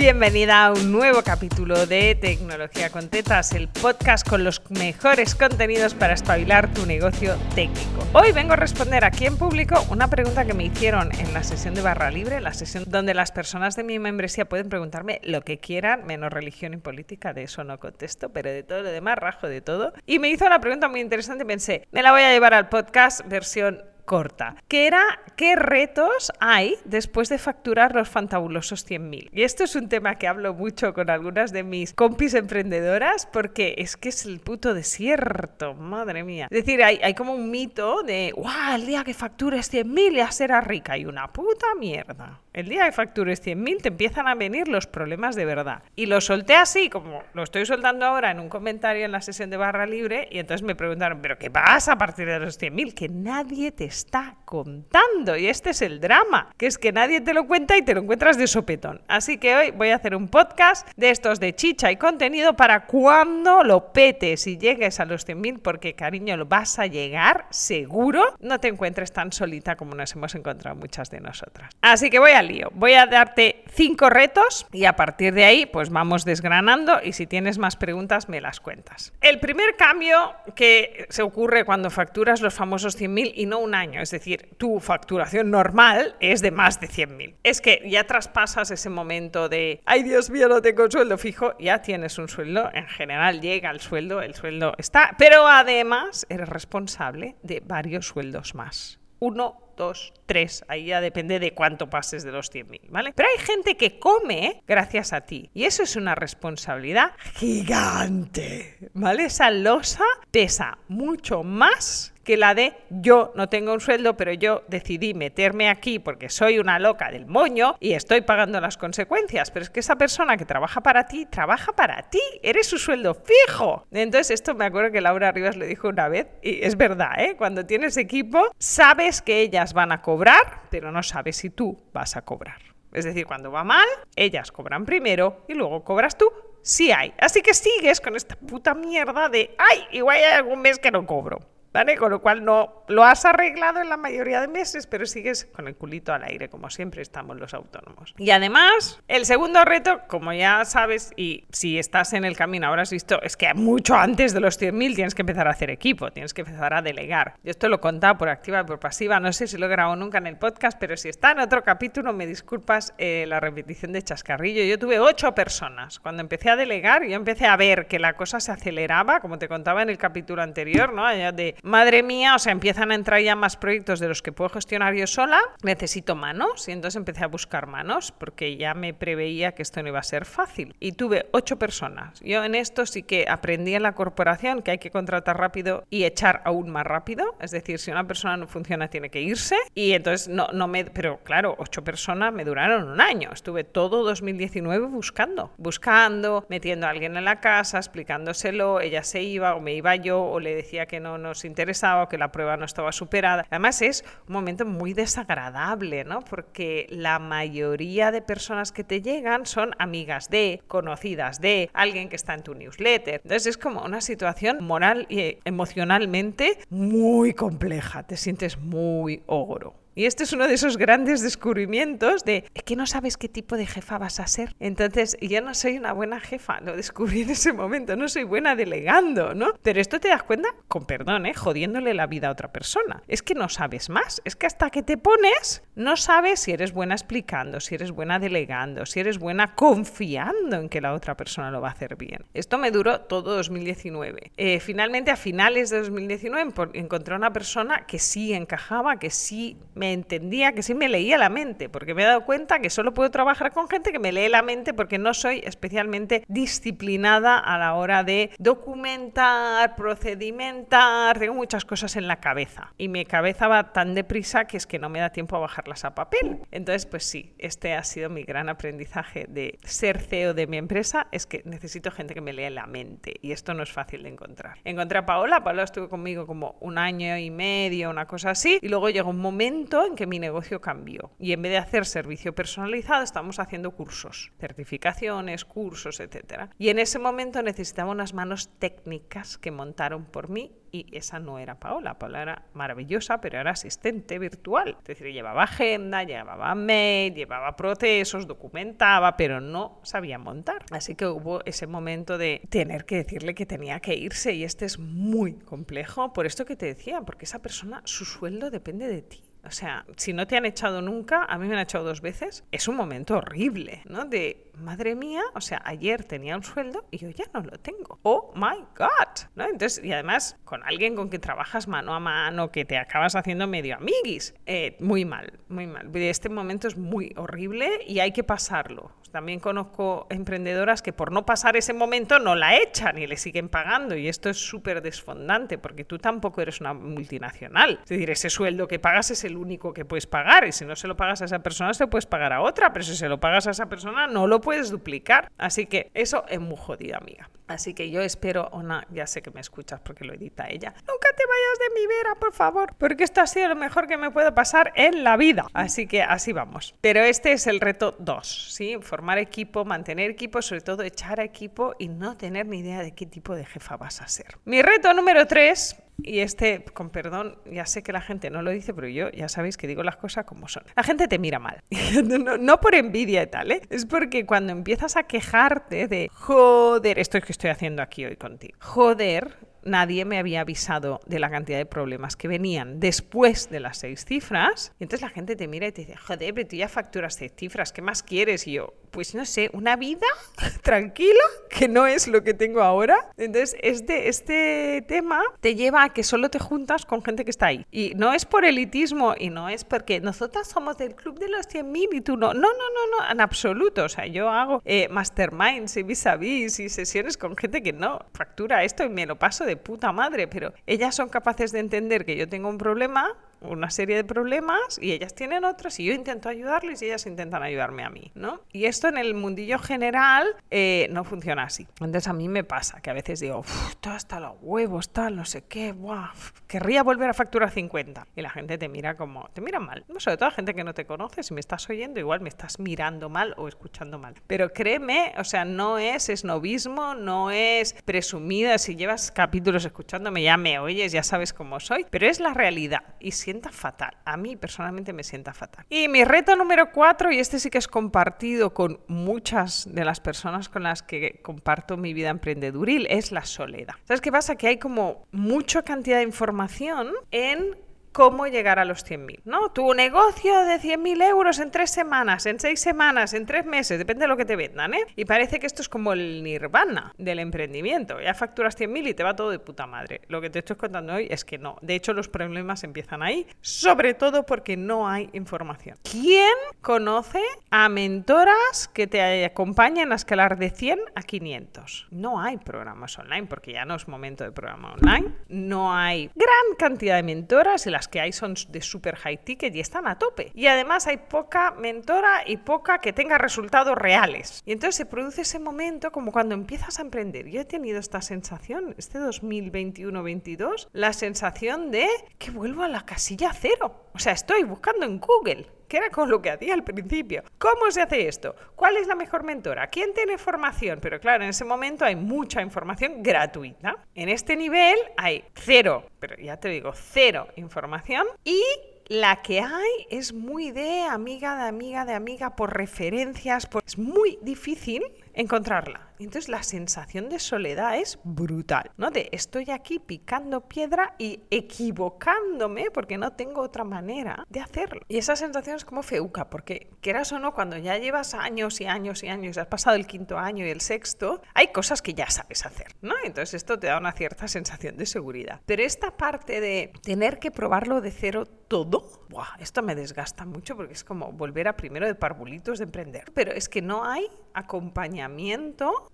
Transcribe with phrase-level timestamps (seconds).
[0.00, 5.92] Bienvenida a un nuevo capítulo de Tecnología con Tetas, el podcast con los mejores contenidos
[5.92, 8.06] para espabilar tu negocio técnico.
[8.14, 11.74] Hoy vengo a responder aquí en público una pregunta que me hicieron en la sesión
[11.74, 15.58] de barra libre, la sesión donde las personas de mi membresía pueden preguntarme lo que
[15.58, 19.48] quieran, menos religión y política, de eso no contesto, pero de todo lo demás rajo
[19.48, 19.92] de todo.
[20.06, 23.20] Y me hizo una pregunta muy interesante pensé, me la voy a llevar al podcast
[23.28, 29.28] versión corta, que era qué retos hay después de facturar los fantabulosos 100.000.
[29.32, 33.76] Y esto es un tema que hablo mucho con algunas de mis compis emprendedoras porque
[33.78, 36.48] es que es el puto desierto, madre mía.
[36.50, 38.74] Es decir, hay, hay como un mito de, ¡guau!
[38.74, 42.40] El día que factures 100.000 ya serás rica y una puta mierda.
[42.52, 45.84] El día que factures 100.000 te empiezan a venir los problemas de verdad.
[45.94, 49.50] Y lo solté así, como lo estoy soltando ahora en un comentario en la sesión
[49.50, 52.92] de barra libre, y entonces me preguntaron, ¿pero qué pasa a partir de los 100.000?
[52.92, 55.36] Que nadie te está contando.
[55.36, 58.00] Y este es el drama, que es que nadie te lo cuenta y te lo
[58.00, 59.00] encuentras de sopetón.
[59.06, 62.86] Así que hoy voy a hacer un podcast de estos de chicha y contenido para
[62.86, 68.34] cuando lo petes y llegues a los 100.000, porque cariño, lo vas a llegar seguro,
[68.40, 71.70] no te encuentres tan solita como nos hemos encontrado muchas de nosotras.
[71.80, 72.70] Así que voy a lío.
[72.74, 77.26] Voy a darte cinco retos y a partir de ahí pues vamos desgranando y si
[77.26, 79.12] tienes más preguntas me las cuentas.
[79.20, 84.00] El primer cambio que se ocurre cuando facturas los famosos 100.000 y no un año,
[84.00, 87.34] es decir, tu facturación normal es de más de 100.000.
[87.42, 91.82] Es que ya traspasas ese momento de, ay Dios mío, no tengo sueldo fijo, ya
[91.82, 97.36] tienes un sueldo, en general llega el sueldo, el sueldo está, pero además eres responsable
[97.42, 98.99] de varios sueldos más.
[99.20, 100.62] Uno dos, tres.
[100.68, 103.12] Ahí ya depende de cuánto pases de los 100.000, ¿vale?
[103.14, 105.50] Pero hay gente que come gracias a ti.
[105.54, 109.24] Y eso es una responsabilidad gigante, ¿vale?
[109.24, 114.62] Esa losa pesa mucho más que la de yo no tengo un sueldo, pero yo
[114.68, 119.50] decidí meterme aquí porque soy una loca del moño y estoy pagando las consecuencias.
[119.50, 123.14] Pero es que esa persona que trabaja para ti, trabaja para ti, eres su sueldo
[123.14, 123.84] fijo.
[123.90, 127.34] Entonces esto me acuerdo que Laura Rivas le dijo una vez, y es verdad, ¿eh?
[127.36, 132.16] cuando tienes equipo, sabes que ellas van a cobrar, pero no sabes si tú vas
[132.16, 132.60] a cobrar.
[132.92, 136.30] Es decir, cuando va mal, ellas cobran primero y luego cobras tú
[136.62, 137.12] si hay.
[137.18, 141.04] Así que sigues con esta puta mierda de, ay, igual hay algún mes que no
[141.04, 141.40] cobro.
[141.72, 141.96] ¿Vale?
[141.96, 145.68] Con lo cual no lo has arreglado en la mayoría de meses, pero sigues con
[145.68, 148.14] el culito al aire, como siempre estamos los autónomos.
[148.18, 152.82] Y además, el segundo reto, como ya sabes, y si estás en el camino, ahora
[152.82, 156.10] has visto, es que mucho antes de los 100.000 tienes que empezar a hacer equipo,
[156.10, 157.36] tienes que empezar a delegar.
[157.44, 159.68] Yo esto lo he contado por activa y por pasiva, no sé si lo he
[159.68, 163.38] grabado nunca en el podcast, pero si está en otro capítulo, me disculpas eh, la
[163.38, 164.64] repetición de chascarrillo.
[164.64, 166.00] Yo tuve ocho personas.
[166.00, 169.48] Cuando empecé a delegar, yo empecé a ver que la cosa se aceleraba, como te
[169.48, 171.06] contaba en el capítulo anterior, ¿no?
[171.06, 174.32] Allá de madre mía, o sea, empiezan a entrar ya más proyectos de los que
[174.32, 178.94] puedo gestionar yo sola, necesito manos y entonces empecé a buscar manos porque ya me
[178.94, 180.74] preveía que esto no iba a ser fácil.
[180.80, 182.20] Y tuve ocho personas.
[182.20, 186.04] Yo en esto sí que aprendí en la corporación que hay que contratar rápido y
[186.04, 189.56] echar aún más rápido, es decir, si una persona no funciona tiene que irse.
[189.74, 194.04] Y entonces no, no me, pero claro, ocho personas me duraron un año, estuve todo
[194.04, 199.74] 2019 buscando, buscando, metiendo a alguien en la casa, explicándoselo, ella se iba o me
[199.74, 203.46] iba yo o le decía que no nos interesaba que la prueba no estaba superada.
[203.50, 206.20] Además es un momento muy desagradable, ¿no?
[206.20, 212.16] Porque la mayoría de personas que te llegan son amigas de, conocidas de, alguien que
[212.16, 213.20] está en tu newsletter.
[213.22, 218.02] Entonces es como una situación moral y emocionalmente muy compleja.
[218.02, 219.79] Te sientes muy ogro.
[219.94, 223.66] Y este es uno de esos grandes descubrimientos de que no sabes qué tipo de
[223.66, 224.54] jefa vas a ser.
[224.60, 228.54] Entonces, yo no soy una buena jefa, lo descubrí en ese momento, no soy buena
[228.54, 229.52] delegando, ¿no?
[229.62, 231.34] Pero esto te das cuenta, con perdón, ¿eh?
[231.34, 233.02] jodiéndole la vida a otra persona.
[233.08, 236.72] Es que no sabes más, es que hasta que te pones, no sabes si eres
[236.72, 241.50] buena explicando, si eres buena delegando, si eres buena confiando en que la otra persona
[241.50, 242.24] lo va a hacer bien.
[242.32, 244.32] Esto me duró todo 2019.
[244.36, 249.94] Eh, finalmente, a finales de 2019, encontré una persona que sí encajaba, que sí me
[249.94, 253.10] entendía, que sí me leía la mente, porque me he dado cuenta que solo puedo
[253.10, 257.72] trabajar con gente que me lee la mente porque no soy especialmente disciplinada a la
[257.72, 263.94] hora de documentar, procedimentar, tengo muchas cosas en la cabeza y mi cabeza va tan
[263.94, 266.42] deprisa que es que no me da tiempo a bajarlas a papel.
[266.50, 271.06] Entonces, pues sí, este ha sido mi gran aprendizaje de ser CEO de mi empresa,
[271.10, 274.10] es que necesito gente que me lea la mente y esto no es fácil de
[274.10, 274.58] encontrar.
[274.64, 278.68] Encontré a Paola, Paola estuvo conmigo como un año y medio, una cosa así, y
[278.68, 281.86] luego llegó un momento momento en que mi negocio cambió y en vez de hacer
[281.86, 286.50] servicio personalizado estamos haciendo cursos, certificaciones, cursos, etc.
[286.58, 291.38] Y en ese momento necesitaba unas manos técnicas que montaron por mí y esa no
[291.38, 291.98] era Paola.
[291.98, 294.76] Paola era maravillosa, pero era asistente virtual.
[294.80, 300.64] Es decir, llevaba agenda, llevaba mail, llevaba procesos, documentaba, pero no sabía montar.
[300.70, 304.64] Así que hubo ese momento de tener que decirle que tenía que irse y este
[304.64, 309.02] es muy complejo por esto que te decía, porque esa persona, su sueldo depende de
[309.02, 309.29] ti.
[309.44, 312.44] O sea, si no te han echado nunca, a mí me han echado dos veces,
[312.52, 314.04] es un momento horrible, ¿no?
[314.04, 317.98] De, madre mía, o sea, ayer tenía un sueldo y yo ya no lo tengo.
[318.02, 319.44] Oh my God, ¿no?
[319.44, 323.46] Entonces, y además, con alguien con quien trabajas mano a mano, que te acabas haciendo
[323.46, 325.90] medio amiguis, eh, muy mal, muy mal.
[325.94, 328.92] Este momento es muy horrible y hay que pasarlo.
[329.10, 333.48] También conozco emprendedoras que por no pasar ese momento no la echan y le siguen
[333.48, 337.80] pagando y esto es súper desfondante porque tú tampoco eres una multinacional.
[337.82, 340.76] Es decir, ese sueldo que pagas es el único que puedes pagar y si no
[340.76, 343.08] se lo pagas a esa persona se lo puedes pagar a otra, pero si se
[343.08, 345.30] lo pagas a esa persona no lo puedes duplicar.
[345.38, 347.30] Así que eso es muy jodido, amiga.
[347.50, 350.72] Así que yo espero, Ona, ya sé que me escuchas porque lo edita ella.
[350.86, 353.96] Nunca te vayas de mi vera, por favor, porque esto ha sido lo mejor que
[353.96, 355.46] me puede pasar en la vida.
[355.52, 356.76] Así que así vamos.
[356.80, 358.78] Pero este es el reto 2, ¿sí?
[358.80, 362.92] Formar equipo, mantener equipo, sobre todo echar a equipo y no tener ni idea de
[362.92, 364.38] qué tipo de jefa vas a ser.
[364.44, 368.50] Mi reto número 3 y este, con perdón, ya sé que la gente no lo
[368.50, 370.64] dice, pero yo ya sabéis que digo las cosas como son.
[370.76, 371.62] La gente te mira mal.
[372.40, 373.62] no, por envidia y tal, ¿eh?
[373.70, 378.16] Es porque cuando empiezas a quejarte de, joder, esto es que estoy haciendo aquí hoy
[378.16, 378.56] contigo.
[378.60, 383.78] Joder, nadie me había avisado de la cantidad de problemas que venían después de las
[383.78, 384.72] seis cifras.
[384.78, 387.32] Y entonces la gente te mira y te dice, joder, pero tú ya facturas seis
[387.36, 388.46] cifras, ¿qué más quieres?
[388.46, 390.06] Y yo, pues no sé, una vida
[390.62, 393.10] tranquila, que no es lo que tengo ahora.
[393.16, 397.46] Entonces, este, este tema te lleva a que solo te juntas con gente que está
[397.46, 397.66] ahí.
[397.70, 401.48] Y no es por elitismo y no es porque nosotras somos del club de los
[401.48, 402.32] 100.000 y tú no.
[402.32, 403.84] No, no, no, no, en absoluto.
[403.84, 407.72] O sea, yo hago eh, masterminds y vis a vis y sesiones con gente que
[407.72, 411.60] no factura esto y me lo paso de puta madre, pero ellas son capaces de
[411.60, 415.84] entender que yo tengo un problema una serie de problemas y ellas tienen otras y
[415.84, 418.40] yo intento ayudarles y ellas intentan ayudarme a mí, ¿no?
[418.52, 421.66] Y esto en el mundillo general eh, no funciona así.
[421.80, 423.44] Entonces a mí me pasa que a veces digo,
[423.90, 426.12] hasta los huevos, tal, no sé qué, buah,
[426.46, 428.06] querría volver a facturar 50.
[428.16, 429.84] Y la gente te mira como, te mira mal.
[429.88, 432.58] No, sobre todo gente que no te conoce, si me estás oyendo, igual me estás
[432.58, 434.14] mirando mal o escuchando mal.
[434.26, 438.58] Pero créeme, o sea, no es esnovismo, no es presumida.
[438.58, 442.82] Si llevas capítulos escuchándome, ya me oyes, ya sabes cómo soy, pero es la realidad.
[443.00, 443.96] Y si sienta fatal.
[444.04, 445.64] A mí personalmente me sienta fatal.
[445.68, 450.00] Y mi reto número cuatro, y este sí que es compartido con muchas de las
[450.00, 453.74] personas con las que comparto mi vida emprendeduril, es la soledad.
[453.84, 454.34] ¿Sabes qué pasa?
[454.34, 457.56] Que hay como mucha cantidad de información en
[457.92, 459.50] cómo llegar a los 100.000, ¿no?
[459.50, 464.04] Tu negocio de 100.000 euros en tres semanas, en seis semanas, en tres meses, depende
[464.04, 464.84] de lo que te vendan, ¿eh?
[464.96, 468.00] Y parece que esto es como el nirvana del emprendimiento.
[468.00, 470.02] Ya facturas 100.000 y te va todo de puta madre.
[470.08, 471.56] Lo que te estoy contando hoy es que no.
[471.62, 475.78] De hecho, los problemas empiezan ahí, sobre todo porque no hay información.
[475.90, 477.20] ¿Quién conoce
[477.50, 481.88] a mentoras que te acompañen a escalar de 100 a 500?
[481.90, 485.14] No hay programas online porque ya no es momento de programa online.
[485.28, 489.56] No hay gran cantidad de mentoras y las que hay son de super high ticket
[489.56, 490.32] y están a tope.
[490.34, 494.42] Y además hay poca mentora y poca que tenga resultados reales.
[494.44, 497.26] Y entonces se produce ese momento como cuando empiezas a emprender.
[497.28, 501.88] Yo he tenido esta sensación, este 2021-22, la sensación de
[502.18, 503.89] que vuelvo a la casilla cero.
[503.94, 507.22] O sea, estoy buscando en Google que era con lo que hacía al principio.
[507.38, 508.34] ¿Cómo se hace esto?
[508.56, 509.68] ¿Cuál es la mejor mentora?
[509.68, 510.80] ¿Quién tiene formación?
[510.82, 513.76] Pero claro, en ese momento hay mucha información gratuita.
[513.94, 518.42] En este nivel hay cero, pero ya te digo, cero información y
[518.88, 524.18] la que hay es muy de amiga, de amiga, de amiga, por referencias, es muy
[524.20, 524.82] difícil
[525.20, 525.90] encontrarla.
[525.98, 528.90] Entonces la sensación de soledad es brutal, ¿no?
[528.90, 534.80] De estoy aquí picando piedra y equivocándome porque no tengo otra manera de hacerlo.
[534.88, 538.66] Y esa sensación es como feuca, porque quieras o no, cuando ya llevas años y
[538.66, 542.08] años y años, has pasado el quinto año y el sexto, hay cosas que ya
[542.08, 542.94] sabes hacer, ¿no?
[543.04, 545.42] Entonces esto te da una cierta sensación de seguridad.
[545.44, 549.36] Pero esta parte de tener que probarlo de cero todo, ¡buah!
[549.38, 553.12] esto me desgasta mucho porque es como volver a primero de parvulitos de emprender.
[553.14, 555.09] Pero es que no hay acompañamiento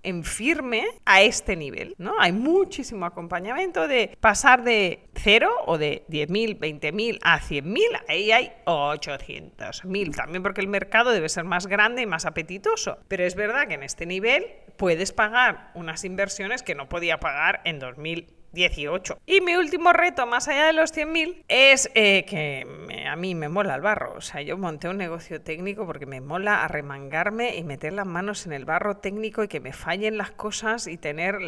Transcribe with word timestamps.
en 0.02 0.24
firme 0.24 0.84
a 1.04 1.22
este 1.22 1.56
nivel, 1.56 1.94
¿no? 1.98 2.14
Hay 2.18 2.32
muchísimo 2.32 3.06
acompañamiento 3.06 3.88
de 3.88 4.16
pasar 4.20 4.62
de 4.62 5.08
cero 5.14 5.50
o 5.66 5.78
de 5.78 6.04
10.000, 6.08 6.58
20.000 6.58 7.18
a 7.22 7.40
100.000, 7.40 7.78
ahí 8.08 8.32
hay 8.32 8.52
800.000, 8.66 10.14
también 10.14 10.42
porque 10.42 10.60
el 10.60 10.68
mercado 10.68 11.10
debe 11.10 11.28
ser 11.28 11.44
más 11.44 11.66
grande 11.66 12.02
y 12.02 12.06
más 12.06 12.26
apetitoso, 12.26 12.98
pero 13.08 13.24
es 13.24 13.34
verdad 13.34 13.68
que 13.68 13.74
en 13.74 13.82
este 13.82 14.06
nivel 14.06 14.46
puedes 14.76 15.12
pagar 15.12 15.70
unas 15.74 16.04
inversiones 16.04 16.62
que 16.62 16.74
no 16.74 16.88
podía 16.88 17.18
pagar 17.18 17.60
en 17.64 17.78
2000 17.78 18.35
18. 18.56 19.20
Y 19.26 19.40
mi 19.40 19.54
último 19.54 19.92
reto, 19.92 20.26
más 20.26 20.48
allá 20.48 20.66
de 20.66 20.72
los 20.72 20.92
100.000, 20.92 21.44
es 21.46 21.88
eh, 21.94 22.24
que 22.24 22.66
a 23.06 23.14
mí 23.14 23.36
me 23.36 23.48
mola 23.48 23.76
el 23.76 23.82
barro. 23.82 24.14
O 24.16 24.20
sea, 24.20 24.42
yo 24.42 24.58
monté 24.58 24.88
un 24.88 24.96
negocio 24.96 25.40
técnico 25.40 25.86
porque 25.86 26.06
me 26.06 26.20
mola 26.20 26.64
arremangarme 26.64 27.54
y 27.56 27.62
meter 27.62 27.92
las 27.92 28.06
manos 28.06 28.46
en 28.46 28.52
el 28.52 28.64
barro 28.64 28.96
técnico 28.96 29.44
y 29.44 29.48
que 29.48 29.60
me 29.60 29.72
fallen 29.72 30.18
las 30.18 30.32
cosas 30.32 30.88
y 30.88 30.96
tener 30.96 31.38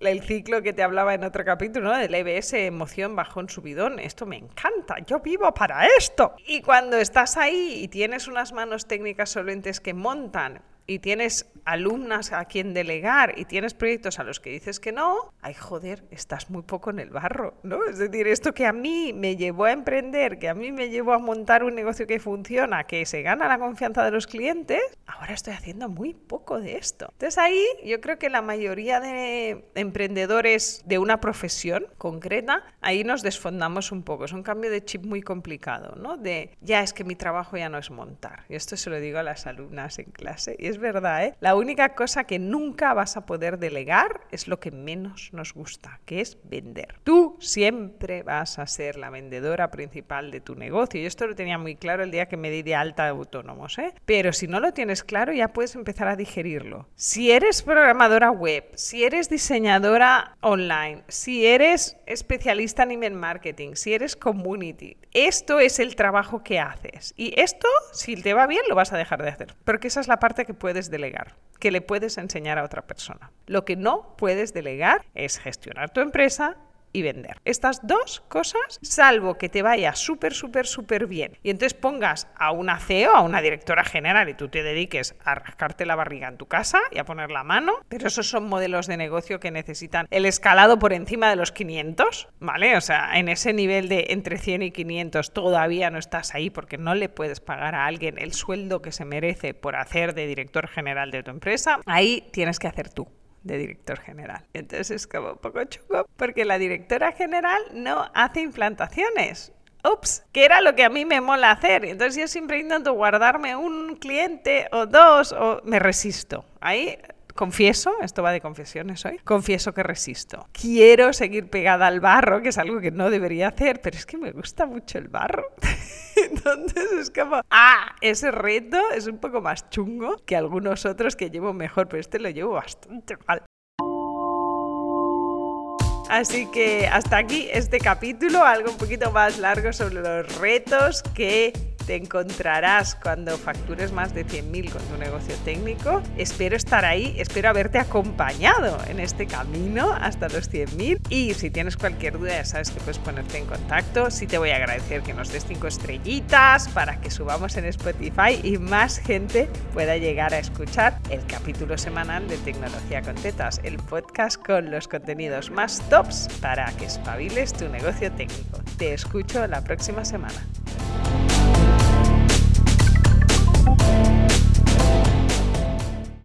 el 0.00 0.22
ciclo 0.22 0.62
que 0.62 0.72
te 0.72 0.82
hablaba 0.82 1.14
en 1.14 1.24
otro 1.24 1.44
capítulo, 1.44 1.90
¿no? 1.90 1.98
Del 1.98 2.14
EBS, 2.14 2.52
emoción, 2.52 3.16
bajón, 3.16 3.48
subidón. 3.48 3.98
Esto 3.98 4.26
me 4.26 4.36
encanta. 4.36 4.98
Yo 5.06 5.20
vivo 5.20 5.52
para 5.54 5.86
esto. 5.98 6.34
Y 6.46 6.60
cuando 6.60 6.98
estás 6.98 7.36
ahí 7.36 7.80
y 7.82 7.88
tienes 7.88 8.28
unas 8.28 8.52
manos 8.52 8.86
técnicas 8.86 9.30
solventes 9.30 9.80
que 9.80 9.94
montan 9.94 10.62
y 10.86 10.98
tienes 10.98 11.46
alumnas 11.64 12.32
a 12.32 12.44
quien 12.44 12.74
delegar 12.74 13.38
y 13.38 13.46
tienes 13.46 13.74
proyectos 13.74 14.18
a 14.18 14.24
los 14.24 14.40
que 14.40 14.50
dices 14.50 14.80
que 14.80 14.92
no, 14.92 15.32
ay 15.40 15.54
joder, 15.54 16.04
estás 16.10 16.50
muy 16.50 16.62
poco 16.62 16.90
en 16.90 16.98
el 16.98 17.10
barro, 17.10 17.54
¿no? 17.62 17.84
Es 17.84 17.98
decir, 17.98 18.26
esto 18.26 18.52
que 18.52 18.66
a 18.66 18.72
mí 18.72 19.12
me 19.14 19.36
llevó 19.36 19.64
a 19.64 19.72
emprender, 19.72 20.38
que 20.38 20.48
a 20.48 20.54
mí 20.54 20.72
me 20.72 20.90
llevó 20.90 21.12
a 21.12 21.18
montar 21.18 21.64
un 21.64 21.74
negocio 21.74 22.06
que 22.06 22.20
funciona, 22.20 22.84
que 22.84 23.06
se 23.06 23.22
gana 23.22 23.48
la 23.48 23.58
confianza 23.58 24.04
de 24.04 24.10
los 24.10 24.26
clientes, 24.26 24.82
ahora 25.06 25.32
estoy 25.32 25.54
haciendo 25.54 25.88
muy 25.88 26.14
poco 26.14 26.60
de 26.60 26.76
esto. 26.76 27.08
Entonces 27.12 27.38
ahí 27.38 27.64
yo 27.84 28.00
creo 28.00 28.18
que 28.18 28.28
la 28.28 28.42
mayoría 28.42 29.00
de 29.00 29.64
emprendedores 29.74 30.82
de 30.86 30.98
una 30.98 31.20
profesión 31.20 31.86
concreta, 31.98 32.62
ahí 32.80 33.04
nos 33.04 33.22
desfondamos 33.22 33.92
un 33.92 34.02
poco. 34.02 34.24
Es 34.26 34.32
un 34.32 34.42
cambio 34.42 34.70
de 34.70 34.84
chip 34.84 35.04
muy 35.04 35.22
complicado, 35.22 35.96
¿no? 35.96 36.16
De 36.16 36.50
ya 36.60 36.82
es 36.82 36.92
que 36.92 37.04
mi 37.04 37.16
trabajo 37.16 37.56
ya 37.56 37.68
no 37.68 37.78
es 37.78 37.90
montar. 37.90 38.44
Y 38.48 38.54
esto 38.54 38.76
se 38.76 38.90
lo 38.90 39.00
digo 39.00 39.18
a 39.18 39.22
las 39.22 39.46
alumnas 39.46 39.98
en 39.98 40.06
clase. 40.06 40.56
Es 40.74 40.80
verdad, 40.80 41.24
¿eh? 41.24 41.34
La 41.40 41.54
única 41.54 41.94
cosa 41.94 42.24
que 42.24 42.38
nunca 42.38 42.94
vas 42.94 43.16
a 43.16 43.26
poder 43.26 43.58
delegar 43.58 44.20
es 44.30 44.48
lo 44.48 44.60
que 44.60 44.70
menos 44.70 45.30
nos 45.32 45.54
gusta, 45.54 46.00
que 46.04 46.20
es 46.20 46.36
vender. 46.44 46.96
Tú 47.04 47.36
siempre 47.40 48.22
vas 48.22 48.58
a 48.58 48.66
ser 48.66 48.96
la 48.96 49.10
vendedora 49.10 49.70
principal 49.70 50.30
de 50.30 50.40
tu 50.40 50.54
negocio. 50.54 51.00
Y 51.00 51.06
esto 51.06 51.26
lo 51.26 51.34
tenía 51.34 51.58
muy 51.58 51.76
claro 51.76 52.02
el 52.02 52.10
día 52.10 52.26
que 52.26 52.36
me 52.36 52.50
di 52.50 52.62
de 52.62 52.74
alta 52.74 53.04
de 53.04 53.10
autónomos, 53.10 53.78
¿eh? 53.78 53.94
Pero 54.04 54.32
si 54.32 54.48
no 54.48 54.60
lo 54.60 54.72
tienes 54.72 55.04
claro, 55.04 55.32
ya 55.32 55.48
puedes 55.48 55.74
empezar 55.74 56.08
a 56.08 56.16
digerirlo. 56.16 56.88
Si 56.96 57.30
eres 57.30 57.62
programadora 57.62 58.30
web, 58.30 58.64
si 58.74 59.04
eres 59.04 59.28
diseñadora 59.28 60.36
online, 60.40 61.04
si 61.08 61.46
eres 61.46 61.96
especialista 62.06 62.82
en 62.82 62.92
email 62.92 63.14
marketing, 63.14 63.74
si 63.74 63.94
eres 63.94 64.16
community, 64.16 64.96
esto 65.12 65.60
es 65.60 65.78
el 65.78 65.94
trabajo 65.94 66.42
que 66.42 66.58
haces. 66.58 67.14
Y 67.16 67.38
esto, 67.40 67.68
si 67.92 68.16
te 68.16 68.34
va 68.34 68.48
bien, 68.48 68.62
lo 68.68 68.74
vas 68.74 68.92
a 68.92 68.96
dejar 68.96 69.22
de 69.22 69.28
hacer. 69.28 69.54
Porque 69.64 69.88
esa 69.88 70.00
es 70.00 70.08
la 70.08 70.18
parte 70.18 70.44
que 70.44 70.54
puedes 70.64 70.90
delegar, 70.90 71.34
que 71.60 71.70
le 71.70 71.82
puedes 71.82 72.16
enseñar 72.16 72.58
a 72.58 72.64
otra 72.64 72.86
persona. 72.86 73.30
Lo 73.44 73.66
que 73.66 73.76
no 73.76 74.16
puedes 74.16 74.54
delegar 74.54 75.04
es 75.14 75.38
gestionar 75.38 75.90
tu 75.90 76.00
empresa, 76.00 76.56
y 76.94 77.02
vender. 77.02 77.36
Estas 77.44 77.86
dos 77.86 78.22
cosas, 78.28 78.78
salvo 78.80 79.34
que 79.34 79.50
te 79.50 79.60
vaya 79.60 79.94
súper, 79.94 80.32
súper, 80.32 80.66
súper 80.66 81.06
bien 81.06 81.36
y 81.42 81.50
entonces 81.50 81.74
pongas 81.74 82.28
a 82.36 82.52
una 82.52 82.78
CEO, 82.78 83.14
a 83.14 83.20
una 83.20 83.42
directora 83.42 83.84
general 83.84 84.30
y 84.30 84.34
tú 84.34 84.48
te 84.48 84.62
dediques 84.62 85.14
a 85.24 85.34
rascarte 85.34 85.84
la 85.84 85.96
barriga 85.96 86.28
en 86.28 86.38
tu 86.38 86.46
casa 86.46 86.78
y 86.92 86.98
a 86.98 87.04
poner 87.04 87.30
la 87.30 87.44
mano, 87.44 87.74
pero 87.88 88.06
esos 88.06 88.28
son 88.28 88.48
modelos 88.48 88.86
de 88.86 88.96
negocio 88.96 89.40
que 89.40 89.50
necesitan 89.50 90.06
el 90.10 90.24
escalado 90.24 90.78
por 90.78 90.92
encima 90.92 91.28
de 91.28 91.36
los 91.36 91.52
500, 91.52 92.28
¿vale? 92.38 92.76
O 92.76 92.80
sea, 92.80 93.18
en 93.18 93.28
ese 93.28 93.52
nivel 93.52 93.88
de 93.88 94.06
entre 94.10 94.38
100 94.38 94.62
y 94.62 94.70
500 94.70 95.32
todavía 95.32 95.90
no 95.90 95.98
estás 95.98 96.34
ahí 96.34 96.48
porque 96.48 96.78
no 96.78 96.94
le 96.94 97.08
puedes 97.08 97.40
pagar 97.40 97.74
a 97.74 97.86
alguien 97.86 98.18
el 98.18 98.32
sueldo 98.32 98.80
que 98.80 98.92
se 98.92 99.04
merece 99.04 99.52
por 99.52 99.74
hacer 99.74 100.14
de 100.14 100.28
director 100.28 100.68
general 100.68 101.10
de 101.10 101.24
tu 101.24 101.32
empresa, 101.32 101.80
ahí 101.86 102.28
tienes 102.32 102.60
que 102.60 102.68
hacer 102.68 102.88
tú 102.88 103.08
de 103.44 103.58
director 103.58 104.00
general. 104.00 104.44
Entonces 104.52 104.90
es 104.90 105.06
como 105.06 105.32
un 105.32 105.38
poco 105.38 105.62
chungo 105.64 106.06
porque 106.16 106.44
la 106.44 106.58
directora 106.58 107.12
general 107.12 107.62
no 107.72 108.10
hace 108.14 108.40
implantaciones. 108.40 109.52
Ups, 109.84 110.24
que 110.32 110.46
era 110.46 110.62
lo 110.62 110.74
que 110.74 110.84
a 110.84 110.88
mí 110.88 111.04
me 111.04 111.20
mola 111.20 111.50
hacer. 111.50 111.84
Entonces 111.84 112.20
yo 112.20 112.26
siempre 112.26 112.58
intento 112.58 112.94
guardarme 112.94 113.54
un 113.54 113.96
cliente 113.96 114.66
o 114.72 114.86
dos 114.86 115.32
o 115.32 115.60
me 115.64 115.78
resisto. 115.78 116.46
Ahí 116.60 116.98
confieso, 117.34 117.92
esto 118.00 118.22
va 118.22 118.32
de 118.32 118.40
confesiones 118.40 119.04
hoy, 119.04 119.18
confieso 119.24 119.74
que 119.74 119.82
resisto. 119.82 120.46
Quiero 120.52 121.12
seguir 121.12 121.50
pegada 121.50 121.86
al 121.86 122.00
barro, 122.00 122.42
que 122.42 122.50
es 122.50 122.58
algo 122.58 122.80
que 122.80 122.90
no 122.90 123.10
debería 123.10 123.48
hacer, 123.48 123.80
pero 123.80 123.96
es 123.96 124.06
que 124.06 124.16
me 124.16 124.32
gusta 124.32 124.66
mucho 124.66 124.98
el 124.98 125.08
barro. 125.08 125.46
Entonces 126.16 126.92
es 126.92 127.10
como, 127.10 127.40
ah, 127.50 127.96
ese 128.00 128.30
reto 128.30 128.80
es 128.94 129.06
un 129.06 129.18
poco 129.18 129.40
más 129.40 129.68
chungo 129.70 130.16
que 130.24 130.36
algunos 130.36 130.86
otros 130.86 131.16
que 131.16 131.30
llevo 131.30 131.52
mejor, 131.52 131.88
pero 131.88 132.00
este 132.00 132.18
lo 132.18 132.30
llevo 132.30 132.52
bastante 132.52 133.16
mal. 133.26 133.42
Así 136.08 136.46
que 136.52 136.86
hasta 136.86 137.16
aquí 137.16 137.48
este 137.50 137.78
capítulo, 137.78 138.44
algo 138.44 138.70
un 138.70 138.76
poquito 138.76 139.10
más 139.10 139.38
largo 139.38 139.72
sobre 139.72 139.94
los 139.94 140.38
retos 140.38 141.02
que 141.14 141.52
te 141.86 141.96
encontrarás 141.96 142.94
cuando 142.94 143.36
factures 143.36 143.92
más 143.92 144.14
de 144.14 144.26
100.000 144.26 144.70
con 144.70 144.82
tu 144.82 144.96
negocio 144.96 145.34
técnico. 145.44 146.02
Espero 146.16 146.56
estar 146.56 146.84
ahí, 146.84 147.14
espero 147.18 147.48
haberte 147.48 147.78
acompañado 147.78 148.78
en 148.88 149.00
este 149.00 149.26
camino 149.26 149.92
hasta 149.92 150.28
los 150.28 150.50
100.000 150.50 151.00
y 151.08 151.34
si 151.34 151.50
tienes 151.50 151.76
cualquier 151.76 152.18
duda 152.18 152.32
ya 152.32 152.44
sabes 152.44 152.70
que 152.70 152.80
puedes 152.80 152.98
ponerte 152.98 153.38
en 153.38 153.46
contacto. 153.46 154.10
Sí 154.10 154.26
te 154.26 154.38
voy 154.38 154.50
a 154.50 154.56
agradecer 154.56 155.02
que 155.02 155.14
nos 155.14 155.32
des 155.32 155.44
5 155.46 155.66
estrellitas 155.66 156.68
para 156.68 157.00
que 157.00 157.10
subamos 157.10 157.56
en 157.56 157.66
Spotify 157.66 158.40
y 158.42 158.58
más 158.58 158.98
gente 158.98 159.48
pueda 159.72 159.96
llegar 159.96 160.34
a 160.34 160.38
escuchar 160.38 160.98
el 161.10 161.24
capítulo 161.26 161.78
semanal 161.78 162.26
de 162.28 162.36
Tecnología 162.38 163.02
con 163.02 163.14
Tetas, 163.14 163.60
el 163.64 163.76
podcast 163.76 164.44
con 164.44 164.70
los 164.70 164.88
contenidos 164.88 165.50
más 165.50 165.82
tops 165.88 166.28
para 166.40 166.66
que 166.72 166.86
espabiles 166.86 167.52
tu 167.52 167.68
negocio 167.68 168.10
técnico. 168.12 168.58
Te 168.78 168.94
escucho 168.94 169.46
la 169.46 169.62
próxima 169.62 170.04
semana. 170.04 170.44